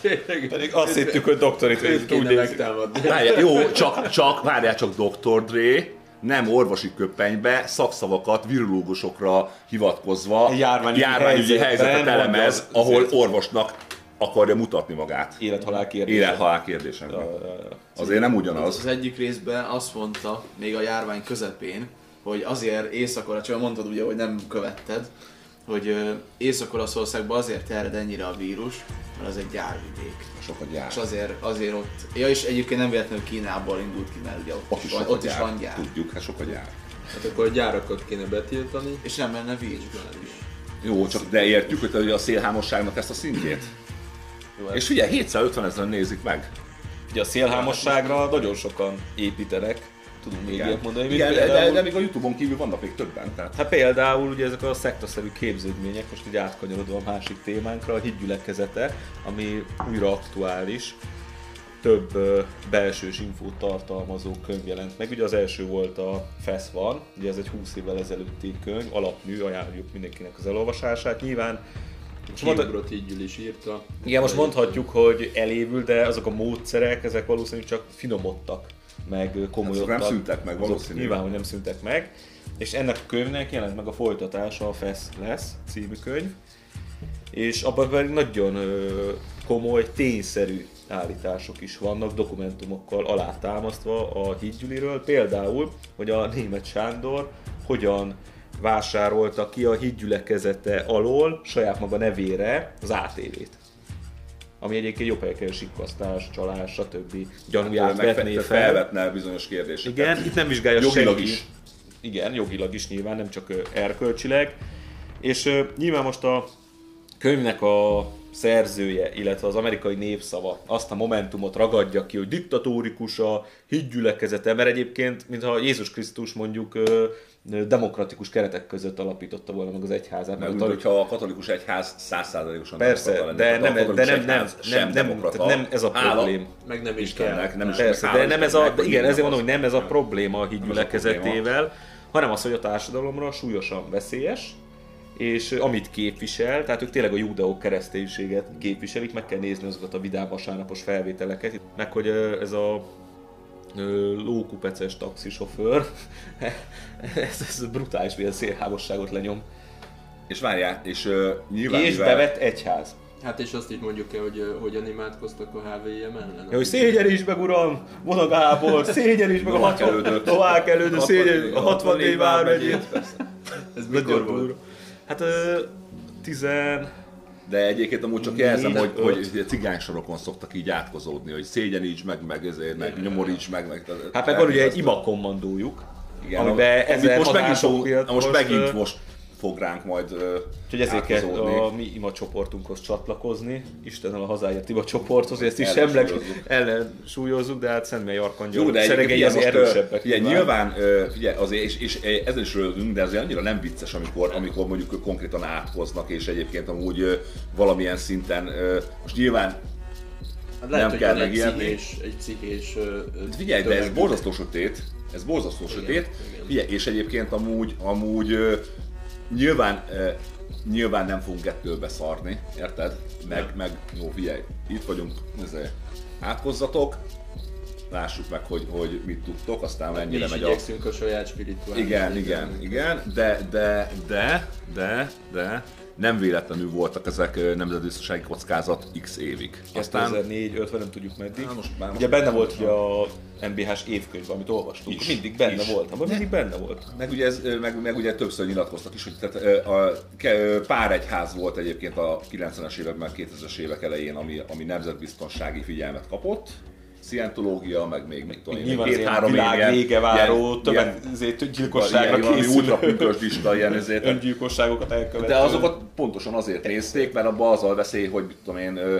Tényleg, 0.01 0.49
Pedig 0.49 0.75
azt 0.75 0.95
hittük, 0.95 1.25
hogy 1.25 1.39
doktorit 1.39 2.13
úgy 2.13 2.35
megtámadni. 2.35 3.09
Várjál, 3.09 3.41
jó, 3.41 3.71
csak, 3.71 4.09
csak, 4.09 4.43
várjál 4.43 4.75
csak 4.75 4.95
Dr. 4.95 5.45
Dre, 5.45 5.99
nem 6.21 6.49
orvosi 6.53 6.95
köpenybe, 6.97 7.63
szakszavakat 7.67 8.45
virológusokra 8.47 9.51
hivatkozva 9.69 10.53
járványügyi 10.59 11.01
járványügyi 11.01 11.59
helyzetet 11.59 11.95
mondja 11.95 12.13
elemez, 12.13 12.57
az- 12.57 12.67
ahol 12.73 12.95
azért. 12.95 13.13
orvosnak 13.13 13.75
akarja 14.19 14.55
mutatni 14.57 14.95
magát. 14.95 15.35
Élethalál 15.39 15.87
kérdés. 15.87 16.15
Élethalál 16.17 16.65
kérdésekben. 16.65 17.27
Azért 17.97 18.21
nem 18.21 18.35
ugyanaz. 18.35 18.79
Az 18.79 18.87
egyik 18.87 19.17
részben 19.17 19.65
azt 19.65 19.95
mondta, 19.95 20.43
még 20.59 20.75
a 20.77 20.81
járvány 20.81 21.23
közepén, 21.25 21.89
hogy 22.23 22.43
azért 22.43 22.93
északora, 22.93 23.43
csak 23.43 23.61
mondtad 23.61 23.87
ugye, 23.87 24.05
hogy 24.05 24.17
nem 24.17 24.41
követted, 24.49 25.07
hogy 25.71 25.97
Észak-Olaszországban 26.37 27.39
azért 27.39 27.67
terjed 27.67 27.95
ennyire 27.95 28.27
a 28.27 28.37
vírus, 28.37 28.85
mert 29.17 29.29
az 29.29 29.37
egy 29.37 29.51
gyárvidék. 29.53 30.17
Sokat 30.39 30.67
jár. 30.73 30.87
És 30.91 30.97
azért, 30.97 31.43
azért 31.43 31.75
ott, 31.75 32.01
ja 32.15 32.29
és 32.29 32.43
egyébként 32.43 32.81
nem 32.81 32.91
véletlenül 32.91 33.25
Kínából 33.25 33.79
indult 33.79 34.13
ki, 34.13 34.19
mert 34.25 34.43
ugye 34.43 34.55
ott, 34.55 34.65
Ott 34.69 34.79
is, 34.79 34.85
is 34.85 34.93
van, 34.93 35.07
ott 35.07 35.25
is 35.25 35.39
van 35.39 35.59
gyár. 35.59 35.75
Tudjuk, 35.75 36.13
hát 36.13 36.23
sokat 36.23 36.49
jár. 36.53 36.71
Hát 37.07 37.25
akkor 37.25 37.45
a 37.45 37.49
gyárakat 37.49 38.05
kéne 38.05 38.25
betiltani. 38.25 38.99
És 39.03 39.15
nem 39.15 39.31
menne 39.31 39.57
vírus. 39.57 39.85
Jó, 40.83 41.07
csak 41.07 41.23
de 41.31 41.45
értjük, 41.45 41.93
hogy 41.93 42.11
a 42.11 42.19
szélhámosságnak 42.19 42.97
ezt 42.97 43.11
a 43.11 43.15
szintjét. 43.15 43.65
Jó, 44.59 44.67
És 44.75 44.87
figyelj, 44.87 45.11
750 45.11 45.65
ezeren 45.65 45.89
nézik 45.89 46.23
meg. 46.23 46.51
Ugye 47.11 47.21
a 47.21 47.25
szélhámosságra 47.25 48.27
nagyon 48.31 48.55
sokan 48.55 48.95
építenek, 49.15 49.91
tudunk 50.23 50.47
még 50.47 50.55
ilyet 50.55 50.83
mondani. 50.83 51.15
Igen 51.15 51.33
de, 51.33 51.39
de, 51.39 51.45
például- 51.45 51.73
de, 51.73 51.83
még 51.83 51.95
a 51.95 51.99
Youtube-on 51.99 52.37
kívül 52.37 52.57
vannak 52.57 52.81
még 52.83 52.95
többen. 52.95 53.35
Tehát 53.35 53.55
Hát 53.55 53.69
például 53.69 54.29
ugye 54.29 54.45
ezek 54.45 54.63
a 54.63 54.75
szektaszerű 54.75 55.33
képződmények, 55.39 56.05
most 56.11 56.27
így 56.27 56.37
átkanyarodva 56.37 56.97
a 56.97 57.03
másik 57.05 57.43
témánkra, 57.43 57.95
a 57.95 57.99
hídgyülekezete, 57.99 58.97
ami 59.27 59.65
újra 59.91 60.13
aktuális. 60.13 60.95
Több 61.83 62.19
belsős 62.71 63.21
infót 63.21 63.55
tartalmazó 63.55 64.31
könyv 64.47 64.67
jelent 64.67 64.99
meg. 64.99 65.11
Ugye 65.11 65.25
az 65.25 65.33
első 65.33 65.67
volt 65.67 65.99
a 65.99 66.27
FESZ 66.45 66.71
van, 66.71 67.01
ugye 67.19 67.29
ez 67.29 67.37
egy 67.37 67.49
20 67.49 67.77
évvel 67.77 67.99
ezelőtti 67.99 68.55
könyv, 68.65 68.95
alapmű, 68.95 69.41
ajánljuk 69.41 69.93
mindenkinek 69.93 70.33
az 70.39 70.47
elolvasását. 70.47 71.21
Nyilván 71.21 71.61
most 72.73 72.93
így 72.93 73.21
is 73.21 73.39
írta. 73.39 73.83
igen, 74.05 74.21
most 74.21 74.37
mondhatjuk, 74.37 74.89
hogy 74.89 75.31
elévül, 75.35 75.85
de 75.85 76.07
azok 76.07 76.27
a 76.27 76.31
módszerek, 76.31 77.05
ezek 77.05 77.27
valószínűleg 77.27 77.69
csak 77.69 77.85
finomodtak, 77.95 78.67
meg 79.09 79.39
komolyodtak. 79.51 79.89
Azok 79.89 79.99
nem 79.99 80.09
szűntek 80.09 80.45
meg 80.45 80.59
valószínűleg. 80.59 81.03
Nyilván, 81.03 81.23
hogy 81.23 81.31
nem 81.31 81.43
szűntek 81.43 81.83
meg. 81.83 82.13
És 82.59 82.73
ennek 82.73 82.97
a 82.97 83.07
könyvnek 83.07 83.53
jelent 83.53 83.77
meg 83.77 83.87
a 83.87 83.93
folytatása, 83.93 84.69
a 84.69 84.73
FESZ 84.73 85.09
lesz 85.21 85.55
című 85.69 85.95
könyv. 86.03 86.31
És 87.31 87.63
abban 87.63 87.91
pedig 87.91 88.11
nagyon 88.11 88.59
komoly, 89.47 89.93
tényszerű 89.95 90.67
állítások 90.89 91.61
is 91.61 91.79
vannak, 91.79 92.13
dokumentumokkal 92.13 93.07
alátámasztva 93.07 94.11
a 94.11 94.37
hídgyüliről. 94.41 95.05
Például, 95.05 95.73
hogy 95.97 96.11
a 96.11 96.27
német 96.27 96.65
Sándor 96.65 97.31
hogyan 97.67 98.15
vásárolta 98.61 99.49
ki 99.49 99.65
a 99.65 99.73
hídgyülekezete 99.73 100.85
alól 100.87 101.41
saját 101.45 101.81
maga 101.81 101.97
nevére 101.97 102.75
az 102.83 102.91
ATV-t. 102.91 103.59
Ami 104.63 104.77
egyébként 104.77 105.09
jobb 105.09 105.21
helyekkel 105.21 105.51
sikkasztás, 105.51 106.31
csalás, 106.35 106.73
stb. 106.73 107.17
gyanúját 107.51 107.97
meg 107.97 108.15
vetné 108.15 108.35
fe- 108.35 108.45
fel. 108.45 108.63
felvetne 108.63 109.09
bizonyos 109.11 109.47
kérdéseket. 109.49 109.99
Igen, 109.99 110.25
itt 110.27 110.35
nem 110.35 110.49
vizsgálja 110.49 110.81
Jogilag 110.81 111.17
senki. 111.17 111.31
is. 111.31 111.45
Igen, 112.01 112.35
jogilag 112.35 112.75
is 112.75 112.89
nyilván, 112.89 113.17
nem 113.17 113.29
csak 113.31 113.53
erkölcsileg. 113.73 114.57
És 115.21 115.65
nyilván 115.77 116.03
most 116.03 116.25
a 116.25 116.49
könyvnek 117.19 117.63
a 117.63 118.07
szerzője, 118.33 119.11
illetve 119.15 119.47
az 119.47 119.55
amerikai 119.55 119.95
népszava 119.95 120.61
azt 120.67 120.91
a 120.91 120.95
momentumot 120.95 121.57
ragadja 121.57 122.07
ki, 122.07 122.17
hogy 122.17 122.29
diktatórikus 122.29 123.19
a 123.19 123.47
hídgyülekezete, 123.69 124.55
mert 124.55 124.69
egyébként, 124.69 125.29
mintha 125.29 125.59
Jézus 125.59 125.91
Krisztus 125.91 126.33
mondjuk 126.33 126.79
demokratikus 127.43 128.29
keretek 128.29 128.67
között 128.67 128.99
alapította 128.99 129.53
volna 129.53 129.71
meg 129.71 129.83
az 129.83 129.91
egyházát. 129.91 130.39
Meg 130.39 130.55
úgy, 130.55 130.63
a 130.63 130.65
hogyha 130.65 131.01
a 131.01 131.07
katolikus 131.07 131.49
egyház 131.49 131.95
százszázalékosan 131.99 132.79
Persze, 132.79 133.11
demokrata 133.13 133.33
de 133.33 133.51
lenne, 133.51 133.71
nem, 133.71 133.95
de 133.95 134.05
nem, 134.05 134.25
nem, 134.25 134.27
nem, 134.27 134.49
nem, 134.71 134.93
demokrata. 134.93 135.47
nem 135.47 135.67
ez 135.71 135.83
a 135.83 135.91
Hála 135.93 136.13
problém. 136.13 136.47
Meg 136.67 136.83
nem 136.83 136.99
is 136.99 137.13
kell. 137.13 137.51
nem 137.57 137.69
is 137.69 137.77
Persze, 137.77 138.11
de 138.13 138.27
nem 138.27 138.43
ez, 138.43 138.55
a, 138.55 138.75
igen, 138.83 139.05
ezért 139.05 139.21
mondom, 139.21 139.41
az. 139.41 139.45
hogy 139.45 139.55
nem 139.55 139.65
ez 139.65 139.73
a 139.73 139.81
probléma 139.81 140.41
a 140.41 140.47
hídgyülekezetével, 140.47 141.73
hanem 142.11 142.31
az, 142.31 142.43
hogy 142.43 142.53
a 142.53 142.59
társadalomra 142.59 143.33
súlyosan 143.33 143.91
veszélyes, 143.91 144.55
és 145.17 145.53
amit 145.53 145.91
képvisel, 145.91 146.65
tehát 146.65 146.83
ők 146.83 146.91
tényleg 146.91 147.13
a 147.13 147.17
judeok 147.17 147.59
kereszténységet 147.59 148.45
képviselik, 148.59 149.13
meg 149.13 149.27
kell 149.27 149.39
nézni 149.39 149.67
azokat 149.67 149.95
a 149.95 150.01
vidám 150.01 150.29
vasárnapos 150.29 150.83
felvételeket, 150.83 151.61
meg 151.77 151.93
hogy 151.93 152.07
ez 152.41 152.53
a 152.53 152.85
lókupeces 154.25 154.97
taxisofőr, 154.97 155.87
ez, 157.15 157.45
ez 157.49 157.67
brutális 157.67 158.17
milyen 158.17 158.33
szélhámosságot 158.33 159.11
lenyom. 159.11 159.43
És 160.29 160.41
várjál, 160.41 160.81
és 160.85 161.05
uh, 161.05 161.29
nyilván 161.51 161.81
És 161.81 161.91
mivel- 161.91 162.09
bevett 162.09 162.37
egyház. 162.37 162.95
Hát 163.23 163.39
és 163.41 163.53
azt 163.53 163.71
is 163.71 163.79
mondjuk 163.81 164.15
el, 164.15 164.23
hogy 164.23 164.57
hogyan 164.61 164.87
imádkoztak 164.87 165.55
a 165.55 165.59
HVM 165.59 166.17
ellen. 166.17 166.47
Ja, 166.51 166.57
hogy 166.57 166.65
szégyeníts 166.65 167.25
meg, 167.25 167.41
uram, 167.41 167.87
Vona 168.03 168.29
Gábor, 168.29 168.85
szégyeníts 168.87 169.43
meg 169.43 169.53
a 169.53 169.57
Novák 169.57 169.79
60 169.79 169.89
elődöt. 169.89 170.25
Novák 170.25 170.69
elődöt, 170.69 170.99
60 170.99 171.07
szégyen, 171.17 171.53
a 171.55 171.61
64 171.61 172.17
vármegyét. 172.17 172.89
Ez 173.77 173.87
mikor 173.91 174.27
volt? 174.27 174.55
Hát 175.07 175.21
ö, 175.21 175.61
tizen... 176.23 176.89
De 177.51 177.67
egyébként 177.67 178.05
amúgy 178.05 178.21
csak 178.21 178.39
jelzem, 178.39 178.77
hogy, 178.77 178.93
hogy 179.03 179.45
cigánysorokon 179.47 180.17
szoktak 180.17 180.55
így 180.55 180.71
átkozódni, 180.71 181.33
hogy 181.33 181.43
szégyeníts 181.43 182.05
meg, 182.05 182.19
meg 182.27 182.47
ezért, 182.47 182.79
meg 182.79 183.03
nyomoríts 183.03 183.51
meg, 183.51 183.69
meg. 183.69 183.85
Hát 184.13 184.27
meg 184.27 184.37
van 184.37 184.47
ugye 184.47 184.63
egy 184.63 184.79
ima 184.79 185.01
kommandójuk, 185.01 185.85
Igen, 186.27 186.47
amiben 186.47 186.87
ezer 186.87 187.19
most 187.19 187.33
megint, 187.33 187.59
fog, 187.59 188.05
most, 188.09 188.33
megint 188.33 188.73
most 188.73 188.97
fog 189.41 189.59
ránk 189.59 189.85
majd 189.85 190.13
Úgyhogy 190.65 190.81
ezért 190.81 191.07
kell 191.07 191.23
a 191.29 191.73
mi 191.77 191.93
ima 191.95 192.13
csoportunkhoz 192.13 192.81
csatlakozni, 192.81 193.63
Istennel 193.85 194.21
a 194.21 194.27
hazáért 194.27 194.69
ima 194.69 194.85
csoporthoz, 194.85 195.39
hogy 195.39 195.47
ezt 195.47 195.59
is 195.59 195.71
semleg 195.71 196.13
ellensúlyozzuk, 196.47 197.61
de 197.61 197.69
hát 197.69 197.85
Szentmely 197.85 198.19
Arkangyal 198.19 198.65
Jó, 198.65 198.71
de 198.71 198.79
most, 198.79 199.37
ö, 199.37 199.41
erősebbek. 199.41 200.01
Figyelj, 200.01 200.21
nyilván. 200.21 200.75
figyelj, 201.13 201.37
azért, 201.37 201.63
és, 201.63 201.79
és 201.79 201.99
ö, 202.03 202.09
ezen 202.25 202.43
is 202.43 202.55
rögünk, 202.55 202.95
de 202.95 203.03
azért 203.03 203.23
annyira 203.25 203.41
nem 203.43 203.61
vicces, 203.61 203.95
amikor, 203.95 204.33
amikor 204.35 204.67
mondjuk 204.67 205.03
konkrétan 205.03 205.43
átkoznak, 205.43 206.11
és 206.11 206.29
egyébként 206.29 206.69
amúgy 206.69 207.21
valamilyen 207.57 207.97
szinten, 207.97 208.49
most 209.03 209.17
nyilván 209.17 209.59
Hát 210.61 210.71
lehet, 210.71 210.87
Nem 210.89 210.91
hogy 210.99 211.07
kell 211.07 211.13
van 211.15 211.23
egy 211.23 211.29
megijedni. 211.29 211.75
pszichés, 211.75 211.97
egy 212.05 212.17
pszichés 212.17 212.77
ö, 212.77 212.99
Figyelj, 213.37 213.63
de 213.63 213.79
ez 213.79 213.89
borzasztó 213.89 214.33
sötét, 214.33 214.83
ez 215.15 215.25
borzasztó 215.25 215.67
sötét. 215.67 215.89
igen. 215.89 216.47
Figyelj, 216.47 216.69
és 216.71 216.87
egyébként 216.87 217.33
amúgy, 217.33 217.75
amúgy 217.83 218.37
nyilván, 219.35 219.85
ö, 219.91 220.11
nyilván 220.71 221.07
nem 221.07 221.21
fogunk 221.21 221.47
ettől 221.47 221.79
beszarni, 221.79 222.41
érted? 222.59 222.99
Meg, 223.29 223.53
meg 223.57 223.71
jó, 224.01 224.11
figyelj, 224.15 224.43
itt 224.69 224.85
vagyunk, 224.85 225.13
ezért 225.45 225.73
átkozzatok, 226.21 226.97
lássuk 227.91 228.29
meg, 228.31 228.45
hogy, 228.45 228.67
hogy 228.71 229.01
mit 229.05 229.23
tudtok, 229.25 229.63
aztán 229.63 229.93
Mi 229.93 229.99
mennyire 229.99 230.29
megy 230.29 230.43
a... 230.43 230.57
a 230.89 230.93
saját 230.93 231.27
spirituális. 231.27 231.85
Igen, 231.85 232.17
igen, 232.17 232.59
igen, 232.61 233.03
de, 233.15 233.47
de, 233.51 233.91
de, 234.07 234.49
de, 234.75 235.11
de, 235.33 235.65
nem 236.01 236.19
véletlenül 236.19 236.71
voltak 236.71 237.07
ezek 237.07 237.57
nemzetbiztonsági 237.57 238.23
kockázat 238.23 238.87
x 239.01 239.17
évig. 239.17 239.63
Aztán 239.75 240.11
2004-50, 240.13 240.79
nem 240.79 240.91
tudjuk 240.91 241.17
meddig. 241.17 241.45
Na, 241.45 241.53
most 241.53 241.79
már- 241.79 241.95
ugye 241.95 242.09
most 242.09 242.23
benne 242.23 242.31
volt 242.31 242.61
a 242.61 243.07
MBH-s 243.47 243.85
évkönyv, 243.89 244.31
amit 244.31 244.49
olvastunk, 244.49 245.01
Is, 245.01 245.07
mindig 245.07 245.37
benne 245.37 245.63
is. 245.63 245.73
volt, 245.73 245.91
abban 245.91 246.09
mindig 246.09 246.29
benne 246.29 246.57
volt. 246.57 246.85
Meg 246.99 247.11
ugye, 247.11 247.27
ez, 247.27 247.41
meg, 247.61 247.83
meg 247.83 247.97
ugye 247.97 248.15
többször 248.15 248.47
nyilatkoztak 248.47 248.95
is, 248.95 249.05
hogy 249.05 249.15
tehát, 249.21 249.67
a, 249.67 249.93
ö, 250.23 250.61
pár 250.67 250.93
egyház 250.93 251.35
volt 251.35 251.57
egyébként 251.57 251.97
a 251.97 252.21
90-es 252.31 252.77
években, 252.79 253.11
2000-es 253.17 253.57
évek 253.59 253.83
elején, 253.83 254.15
ami, 254.15 254.43
ami 254.49 254.65
nemzetbiztonsági 254.65 255.63
figyelmet 255.63 256.09
kapott. 256.09 256.51
Scientológia, 257.11 257.87
meg 257.87 258.07
még 258.07 258.25
mit 258.25 258.39
tudom 258.39 258.61
én, 258.61 258.83
két-három 258.83 259.31
világ 259.31 259.71
vége 259.71 260.01
váró, 260.01 260.61
többet 260.61 261.51
gyilkosságra 261.53 262.19
ilyen 262.19 262.35
készülő 262.35 262.55
ultrapünkösdista, 262.55 263.55
ilyen 263.55 263.75
ezért. 263.75 264.05
öngyilkosságokat 264.07 264.91
elkövető. 264.91 265.33
De 265.33 265.39
azokat 265.39 265.81
pontosan 265.95 266.35
azért 266.35 266.67
nézték, 266.67 267.13
mert 267.13 267.27
abban 267.27 267.53
az 267.53 267.63
a 267.63 267.75
veszély, 267.75 268.07
hogy 268.07 268.27
mit 268.27 268.37
tudom 268.45 268.61
én, 268.61 268.77
ö, 268.77 268.99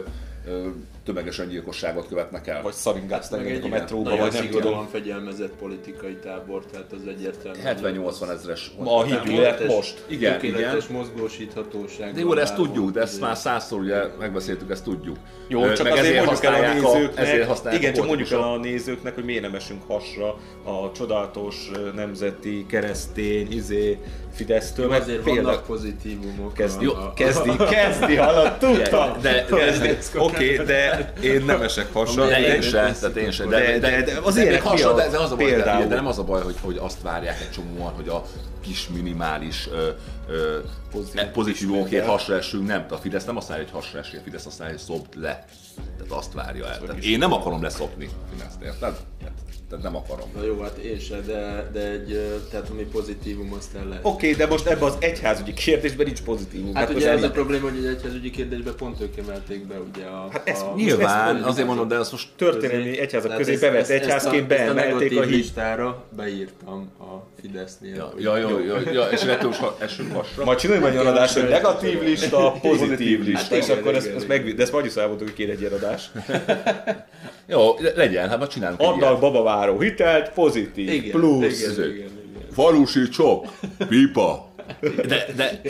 ö, 0.49 0.67
tömeges 1.05 1.39
öngyilkosságot 1.39 2.09
követnek 2.09 2.47
el. 2.47 2.63
vagy 2.63 2.73
szaringáztak 2.73 3.39
Meg 3.43 3.51
egy 3.51 3.65
a 3.65 3.69
metróba, 3.69 4.17
vagy 4.17 4.33
nem 4.33 4.49
tudom. 4.49 4.89
fegyelmezett 4.91 5.53
politikai 5.53 6.17
tábor, 6.17 6.65
tehát 6.65 6.93
az 6.93 7.07
egyértelmű. 7.09 7.59
70-80 7.65 8.31
ezres. 8.31 8.71
Ma 8.79 8.97
a 8.97 9.05
hídgyűlölet 9.05 9.67
most. 9.67 10.05
Igen, 10.07 10.33
Tökéletes 10.33 10.87
mozgósíthatóság. 10.87 12.13
De 12.15 12.21
jó, 12.21 12.35
de 12.35 12.41
ezt 12.41 12.55
tudjuk, 12.55 12.91
de 12.91 13.01
ezt 13.01 13.21
már 13.21 13.37
százszor 13.37 13.81
ugye 13.81 14.03
megbeszéltük, 14.19 14.71
ezt 14.71 14.85
tudjuk. 14.85 15.17
Jó, 15.49 15.73
csak 15.73 15.89
meg 15.89 15.99
azért 15.99 16.25
mondjuk 16.25 16.45
el 16.45 16.55
a 16.55 16.73
nézőknek, 16.73 17.19
ezért 17.27 17.47
használják 17.47 17.83
igen, 17.83 17.95
csak 17.95 18.07
mondjuk 18.07 18.31
el 18.31 18.43
a 18.43 18.57
nézőknek, 18.57 19.15
hogy 19.15 19.25
miért 19.25 19.43
nem 19.43 19.55
esünk 19.55 19.83
hasra 19.87 20.29
a 20.65 20.93
csodálatos 20.95 21.71
nemzeti, 21.95 22.67
keresztény, 22.69 23.53
izé, 23.53 23.99
Fidesztől, 24.35 24.87
Jó, 24.87 24.93
azért 24.93 25.25
vannak 25.25 25.67
pozitívumok. 25.67 26.55
Kezdi, 26.55 26.89
kezdi, 27.15 27.51
kezdi, 27.71 28.17
hallod, 28.17 28.59
tudtam! 28.59 29.21
De- 29.21 29.47
de- 29.49 29.57
Kezdi. 29.57 30.19
Oké, 30.19 30.57
de 30.57 30.90
én 31.23 31.45
nem 31.45 31.63
esek 31.63 31.93
hasra. 31.93 32.27
De 32.27 32.39
én 32.55 32.61
de- 32.61 32.67
sem, 32.67 32.93
tehát 33.01 33.17
én 33.17 33.31
sem. 33.31 33.49
De- 33.49 33.79
de- 33.79 34.03
de 34.03 34.19
az 34.23 34.35
de 34.35 34.41
ilyenek 34.43 34.63
még 34.63 34.71
hasonló, 34.71 34.95
mi 34.97 35.01
a- 35.01 35.05
de, 35.05 35.11
de 35.11 35.19
az 35.19 35.33
a 35.33 35.37
baj, 35.37 35.45
de, 35.45 35.55
például? 35.55 35.87
de 35.87 35.95
nem 35.95 36.07
az 36.07 36.19
a 36.19 36.25
baj, 36.25 36.43
hogy, 36.43 36.57
hogy 36.61 36.77
azt 36.81 37.03
várják 37.03 37.41
egy 37.41 37.51
csomóan, 37.51 37.93
hogy 37.93 38.09
a 38.09 38.23
kis 38.61 38.89
minimális 38.89 39.69
ö, 39.73 39.89
ö, 40.29 40.59
Pozitív- 40.91 41.31
pozitívumokért 41.31 42.07
hasra 42.07 42.37
essünk, 42.37 42.67
nem. 42.67 42.87
A 42.91 42.97
Fidesz 42.97 43.25
nem 43.25 43.37
azt 43.37 43.49
várja, 43.49 43.65
hogy 43.65 43.73
hasra 43.83 43.99
essél, 43.99 44.19
a 44.19 44.23
Fidesz 44.23 44.47
azt 44.47 44.59
várja, 44.59 44.75
hogy 44.75 44.85
szobd 44.85 45.15
le. 45.21 45.45
Tehát 45.97 46.13
azt 46.13 46.33
várja 46.33 46.67
el. 46.67 46.79
Tehát 46.79 47.05
én 47.05 47.19
nem 47.19 47.33
akarom 47.33 47.63
leszopni 47.63 48.09
Fideszt, 48.33 48.63
érted? 48.63 48.97
Tehát 49.71 49.85
nem 49.85 49.97
akarom. 49.97 50.29
Na 50.37 50.45
jó, 50.45 50.61
hát 50.61 50.77
én 50.77 50.99
se, 50.99 51.21
de, 51.21 51.71
de 51.73 51.81
egy, 51.91 52.19
tehát 52.51 52.69
ami 52.71 52.83
pozitívum, 52.83 53.53
azt 53.59 53.75
el 53.77 53.89
lehet. 53.89 54.05
Oké, 54.05 54.33
de 54.33 54.47
most 54.47 54.67
ebben 54.67 54.83
az 54.89 54.97
egyházügyi 54.99 55.53
kérdésben 55.53 56.07
nincs 56.07 56.23
pozitívum. 56.23 56.75
Hát 56.75 56.87
most 56.87 56.97
ugye 56.99 57.11
ez 57.11 57.17
ennek- 57.19 57.31
a 57.31 57.33
probléma, 57.33 57.69
hogy 57.69 57.79
egy 57.79 57.85
egyházügyi 57.87 58.31
kérdésbe 58.31 58.73
pont 58.73 59.01
ők 59.01 59.17
emelték 59.17 59.67
be 59.67 59.75
ugye 59.95 60.05
a... 60.05 60.29
Hát 60.33 60.49
ez 60.49 60.61
a, 60.61 60.73
nyilván, 60.77 61.37
ezt- 61.37 61.45
azért 61.47 61.67
mondom, 61.67 61.89
de 61.89 61.97
azt 61.97 62.11
most 62.11 62.29
történelmi 62.37 62.99
egyházak 62.99 63.37
közé 63.37 63.57
bevett 63.57 63.81
ezt- 63.81 63.91
ezt 63.91 64.03
egyházként 64.03 64.51
a- 64.51 64.55
ezt 64.55 64.75
beemelték 64.75 65.19
a 65.19 65.23
híd. 65.23 65.31
listára 65.35 66.05
beírtam 66.17 66.91
a 66.99 67.27
Fidesznél. 67.41 67.95
Ja, 68.19 68.37
ja, 68.37 68.37
jó, 68.37 68.59
jó, 68.59 68.75
ja, 68.93 69.03
és 69.11 69.23
ettől 69.23 69.51
is 69.51 69.57
essünk 69.79 70.13
hasra. 70.13 70.45
Majd 70.45 70.59
csináljunk 70.59 70.89
egy 70.89 70.95
olyan 70.99 71.07
adást, 71.07 71.35
hogy 71.39 71.49
negatív 71.49 72.03
lista, 72.03 72.53
pozitív 72.63 73.25
lista, 73.25 73.57
és 73.57 73.65
igen, 73.65 73.79
akkor 73.79 73.95
ezt, 73.95 74.07
ezt 74.07 74.29
meg, 74.29 74.55
de 74.55 74.63
ezt 74.63 74.73
majd 74.73 74.85
is 74.85 74.95
elmondtuk, 74.95 75.27
hogy 75.29 75.37
kéne 75.37 75.53
egy 75.53 75.65
adás. 75.65 76.11
Jó, 77.51 77.75
legyen, 77.95 78.29
hát 78.29 78.39
majd 78.39 78.51
csinálunk 78.51 78.81
Adnak 78.81 79.21
babaváró 79.21 79.79
hitelt, 79.81 80.31
pozitív, 80.33 80.93
Igen, 80.93 81.11
plusz. 81.11 81.61
igen, 81.61 81.73
igen, 81.73 81.95
igen. 81.95 82.09
Falusi 82.53 83.09
csok, 83.09 83.47
pipa. 83.89 84.49
De, 85.07 85.27
de 85.37 85.61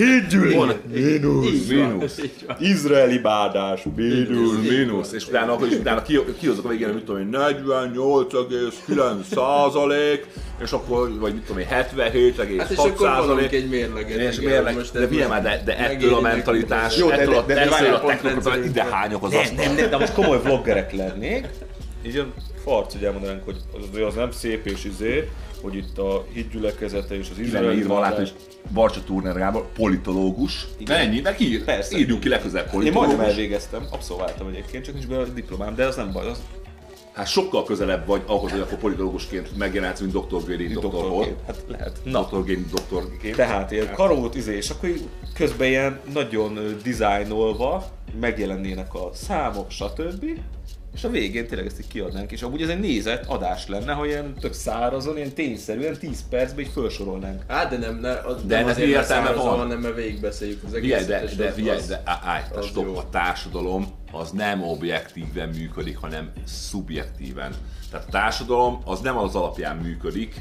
Van- 0.55 0.81
mínusz, 0.93 1.67
Mínusz. 1.69 2.21
izraeli 2.59 3.19
bádás, 3.19 3.83
mínusz. 3.97 4.29
Mínusz, 4.29 4.69
mínusz, 4.69 5.13
és 5.13 5.27
utána, 5.29 5.53
akkor 5.53 5.67
is 5.67 5.75
utána 5.75 6.03
ki, 6.03 6.19
kihozok 6.39 6.65
a 6.65 6.69
végén, 6.69 6.89
mit 6.89 7.05
tudom 7.05 7.21
én, 7.21 7.29
48,9 7.31 9.23
százalék, 9.35 10.27
és 10.63 10.71
akkor, 10.73 11.19
vagy 11.19 11.33
mit 11.33 11.43
tudom 11.43 11.59
én, 11.61 11.67
77,6 11.71 12.59
Hát 12.59 12.71
és 12.71 12.77
akkor 12.77 12.93
százalék. 13.09 13.53
egy 13.53 13.69
mérleget. 13.69 14.19
És 14.19 14.39
igen, 14.39 14.51
mérleg, 14.51 14.75
most 14.77 14.93
de 14.93 15.07
figyelj 15.07 15.29
most 15.29 15.43
már, 15.43 15.43
de, 15.43 15.63
de 15.65 15.79
ettől 15.79 16.15
a 16.15 16.21
mentalitás, 16.21 16.97
Jó, 16.99 17.09
de- 17.09 17.15
ettől 17.19 17.35
a, 17.35 17.43
de- 17.43 17.55
de 17.55 17.61
a 17.61 18.11
rendszerünk 18.23 18.65
ide 18.65 18.83
van. 18.83 18.93
hányok 18.93 19.23
az 19.25 19.31
Nem, 19.31 19.41
asztal. 19.41 19.65
nem, 19.65 19.75
nem, 19.75 19.91
de 19.91 19.97
most 19.99 20.13
komoly 20.13 20.41
vloggerek 20.43 20.93
lennék, 20.93 21.47
így 22.07 22.17
a 22.17 22.27
farc, 22.65 22.93
hogy 22.93 23.05
elmondanánk, 23.05 23.45
hogy 23.45 23.57
az, 23.93 24.01
az 24.03 24.15
nem 24.15 24.31
szép 24.31 24.67
és 24.67 24.85
izé, 24.85 25.29
hogy 25.63 25.75
itt 25.77 25.99
a 25.99 26.25
hitgyülekezete 26.33 27.15
és 27.19 27.29
az 27.31 27.37
Ki 27.37 27.43
izraeli 27.43 27.77
írva 27.77 27.97
alá, 27.97 28.15
hogy 28.15 28.33
Barcsa 28.73 29.05
Turner 29.05 29.37
Gábor, 29.37 29.73
politológus. 29.73 30.67
Igen. 30.79 30.97
Ennyi, 30.97 31.21
meg 31.21 31.41
ír, 31.41 31.65
Persze. 31.65 31.99
írjuk 31.99 32.21
ki 32.21 32.29
legközelebb 32.29 32.67
Én 32.67 32.73
majdnem 32.73 32.93
politológus. 32.95 33.27
elvégeztem, 33.33 33.87
abszolváltam 33.91 34.47
egyébként, 34.49 34.85
csak 34.85 34.95
nincs 34.95 35.07
be 35.07 35.19
a 35.19 35.25
diplomám, 35.25 35.75
de 35.75 35.85
az 35.87 35.97
nem 35.97 36.13
baj, 36.13 36.27
az 36.29 36.43
Hát 37.13 37.27
sokkal 37.29 37.65
közelebb 37.65 38.07
vagy 38.07 38.23
ahhoz, 38.27 38.51
hogy 38.51 38.61
akkor 38.61 38.79
politológusként 38.79 39.57
megjelenhetsz, 39.57 40.01
mint 40.01 40.13
Dr. 40.13 40.21
Volt. 40.31 40.73
doktorként. 40.73 41.37
Hát 41.47 41.65
lehet. 41.69 42.01
Na, 42.05 42.23
Dr. 42.31 42.45
Gérin 42.45 42.67
doktorként. 42.71 43.37
tehát 43.37 43.71
ilyen 43.71 43.93
karót 43.95 44.35
izé, 44.35 44.57
és 44.57 44.71
akkor 44.71 44.91
közben 45.35 45.69
ilyen 45.69 46.01
nagyon 46.13 46.77
dizájnolva 46.83 47.85
megjelennének 48.21 48.95
a 48.95 49.11
számok, 49.13 49.71
stb. 49.71 50.25
És 50.95 51.05
a 51.05 51.11
végén 51.11 51.47
tényleg 51.47 51.67
ezt 51.67 51.81
így 51.81 51.87
kiadnánk, 51.89 52.33
és 52.33 52.43
amúgy 52.43 52.63
ez 52.63 52.69
egy 52.69 52.81
nézett 52.81 53.27
adás 53.27 53.67
lenne, 53.69 53.93
ha 53.93 54.07
ilyen 54.07 54.35
tök 54.41 54.53
szárazon, 54.53 55.17
ilyen 55.17 55.33
tényszerűen 55.33 55.99
10 55.99 56.25
percben 56.31 56.65
így 56.65 56.71
felsorolnánk. 56.75 57.43
Hát 57.49 57.71
de 57.71 57.77
nem, 57.79 57.97
ne, 58.01 58.11
az, 58.13 58.45
De 58.45 58.59
nem 58.61 58.69
azért 58.69 58.87
mi 58.87 58.93
mert 58.93 59.03
értelme 59.11 59.33
van? 59.33 59.59
hanem 59.59 59.79
mert 59.81 59.95
végigbeszéljük 59.95 60.63
az 60.67 60.75
egészet. 60.75 61.07
de, 61.07 61.25
de 61.37 61.47
az- 61.49 61.55
figyelj, 61.55 61.79
az- 61.79 61.87
de 61.89 62.03
á- 62.05 62.25
állj, 62.25 62.43
az 62.55 62.67
stop, 62.67 62.85
jó. 62.85 62.97
a 62.97 63.09
társadalom 63.11 63.87
az 64.13 64.31
nem 64.31 64.63
objektíven 64.63 65.49
működik, 65.49 65.97
hanem 65.97 66.33
szubjektíven. 66.47 67.55
Tehát 67.91 68.07
a 68.07 68.11
társadalom 68.11 68.81
az 68.85 69.01
nem 69.01 69.19
az 69.19 69.35
alapján 69.35 69.77
működik, 69.77 70.41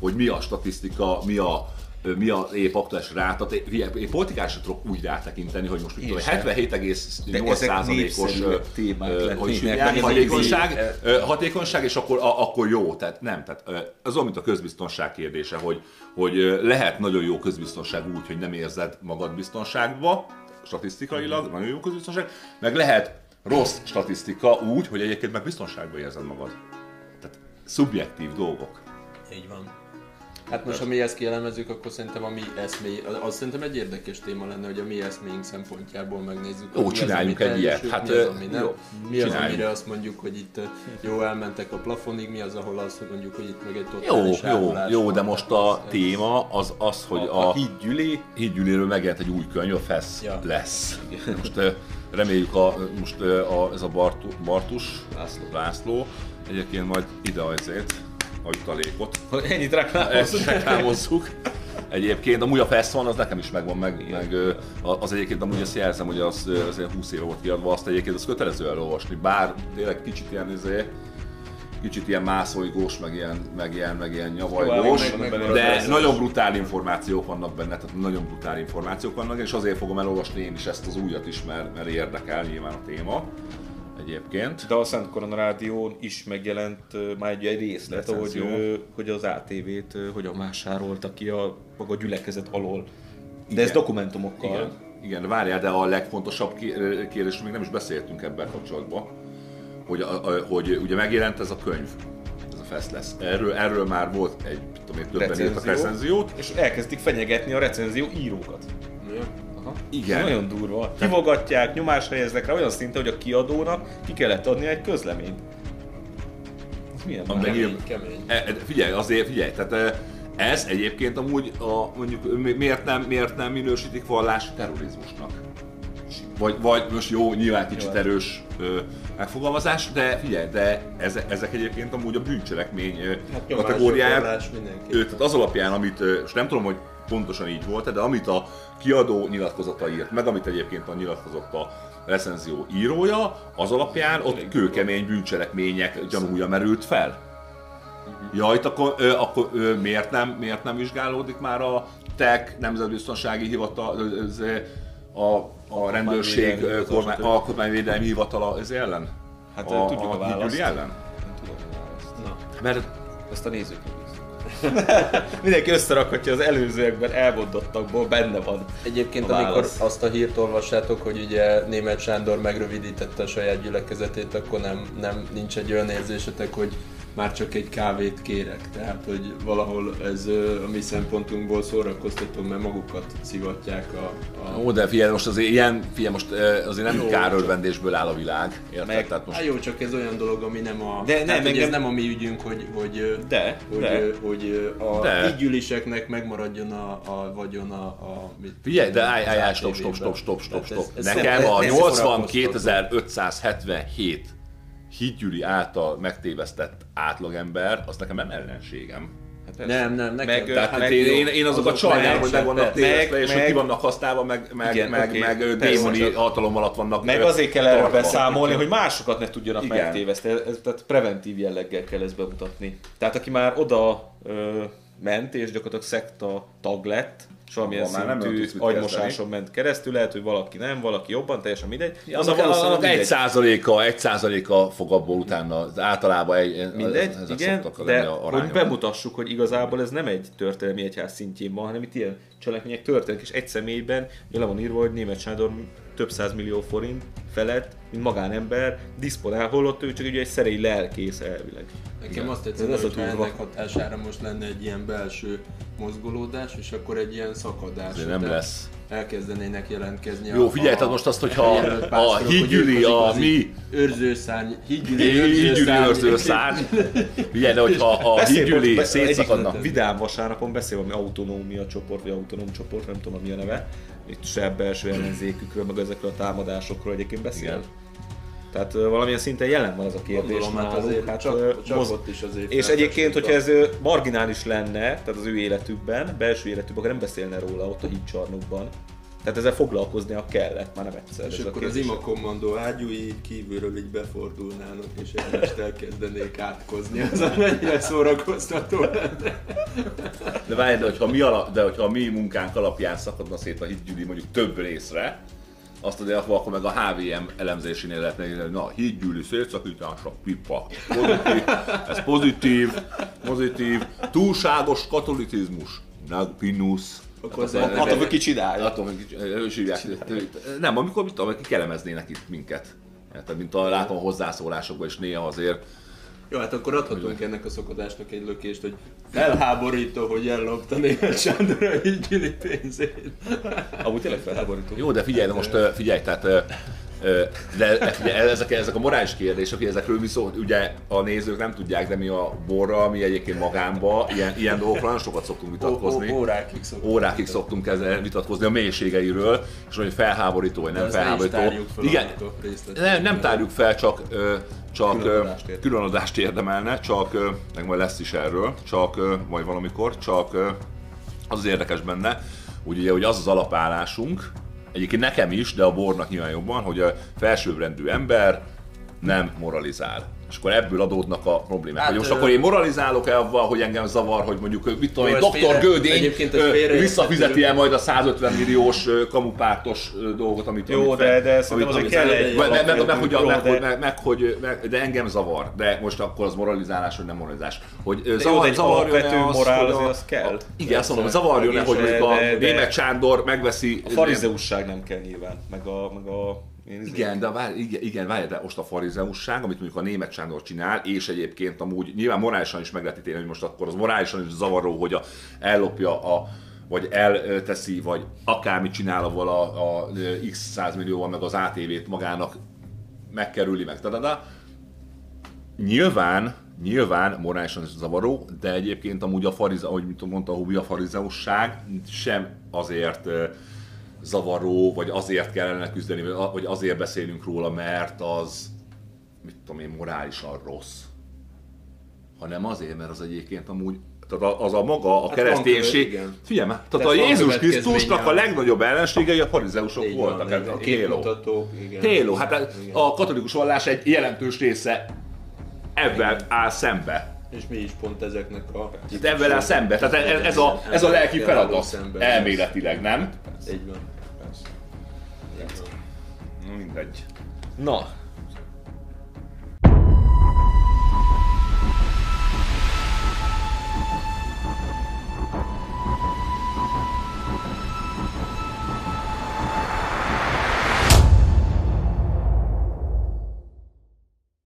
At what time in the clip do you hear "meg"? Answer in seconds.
9.60-9.72, 22.60-22.74, 25.32-25.42, 43.64-43.76, 63.76-64.06, 64.10-64.34, 72.98-73.14, 73.56-73.74, 73.96-74.12, 75.28-75.88, 117.42-117.52, 140.10-140.26, 188.86-189.06, 210.34-210.44, 210.70-210.80, 212.32-212.44, 213.18-213.22, 214.24-214.50, 214.54-214.74, 214.90-215.08, 215.18-215.56, 217.04-217.22, 275.64-275.78, 306.52-306.64, 357.54-357.66, 383.80-383.98, 395.50-395.66, 402.70-402.84, 411.08-411.22, 413.64-413.80